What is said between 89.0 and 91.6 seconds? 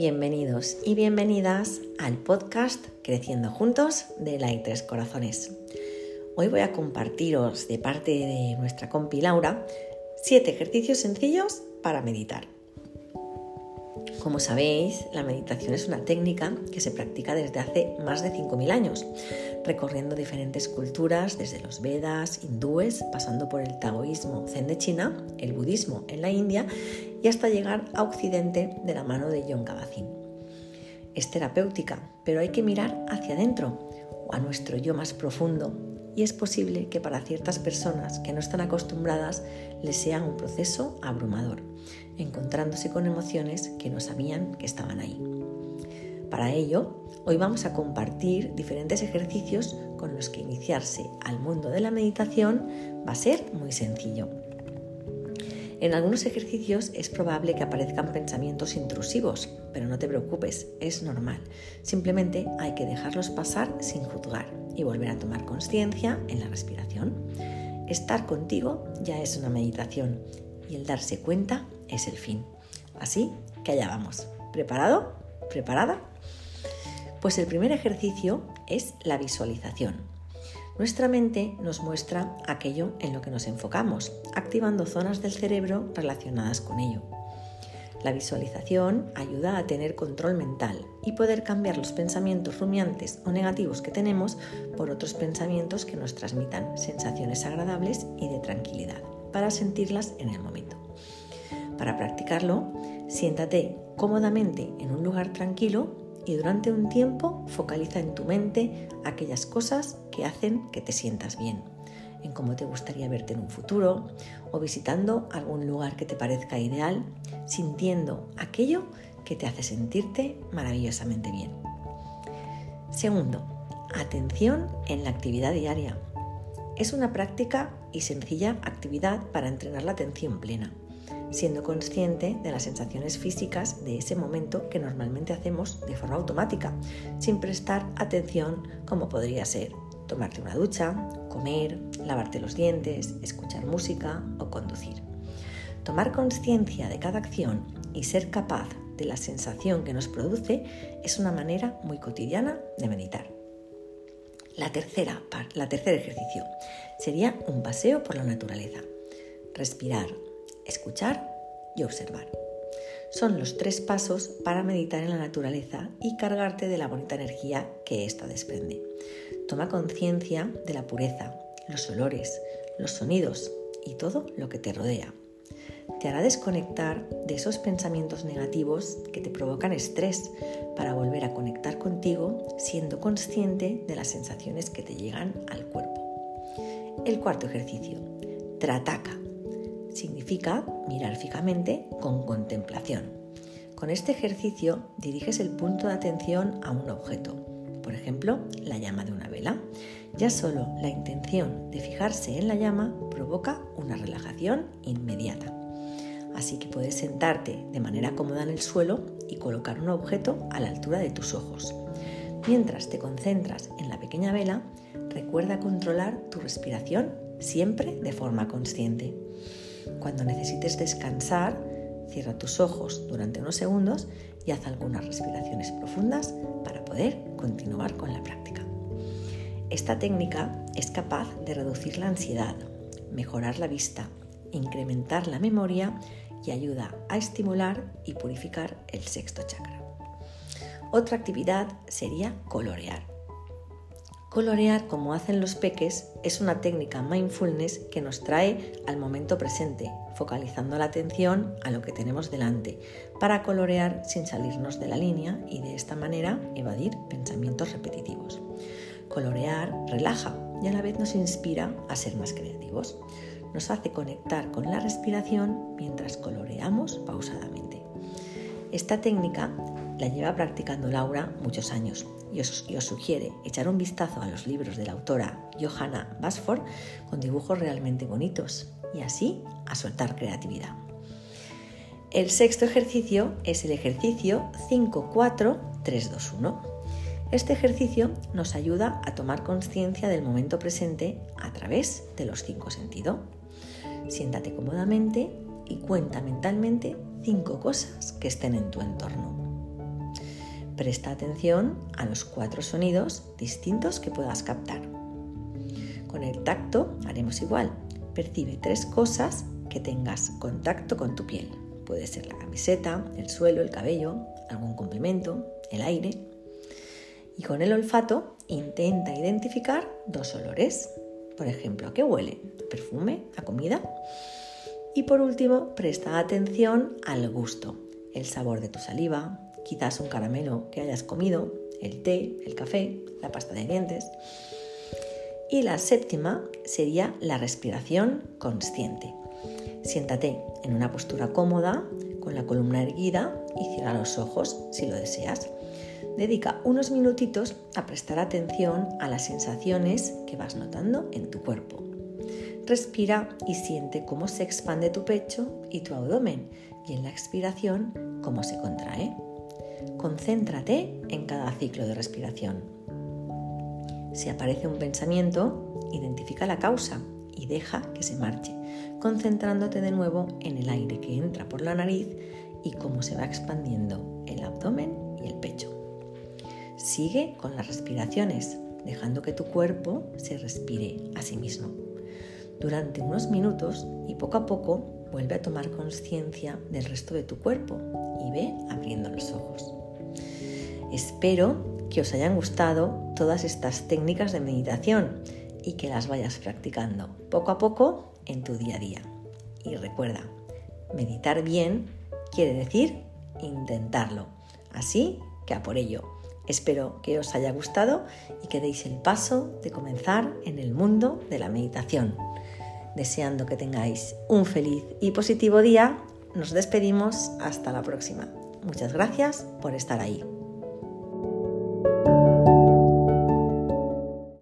ayuda a tener control mental y poder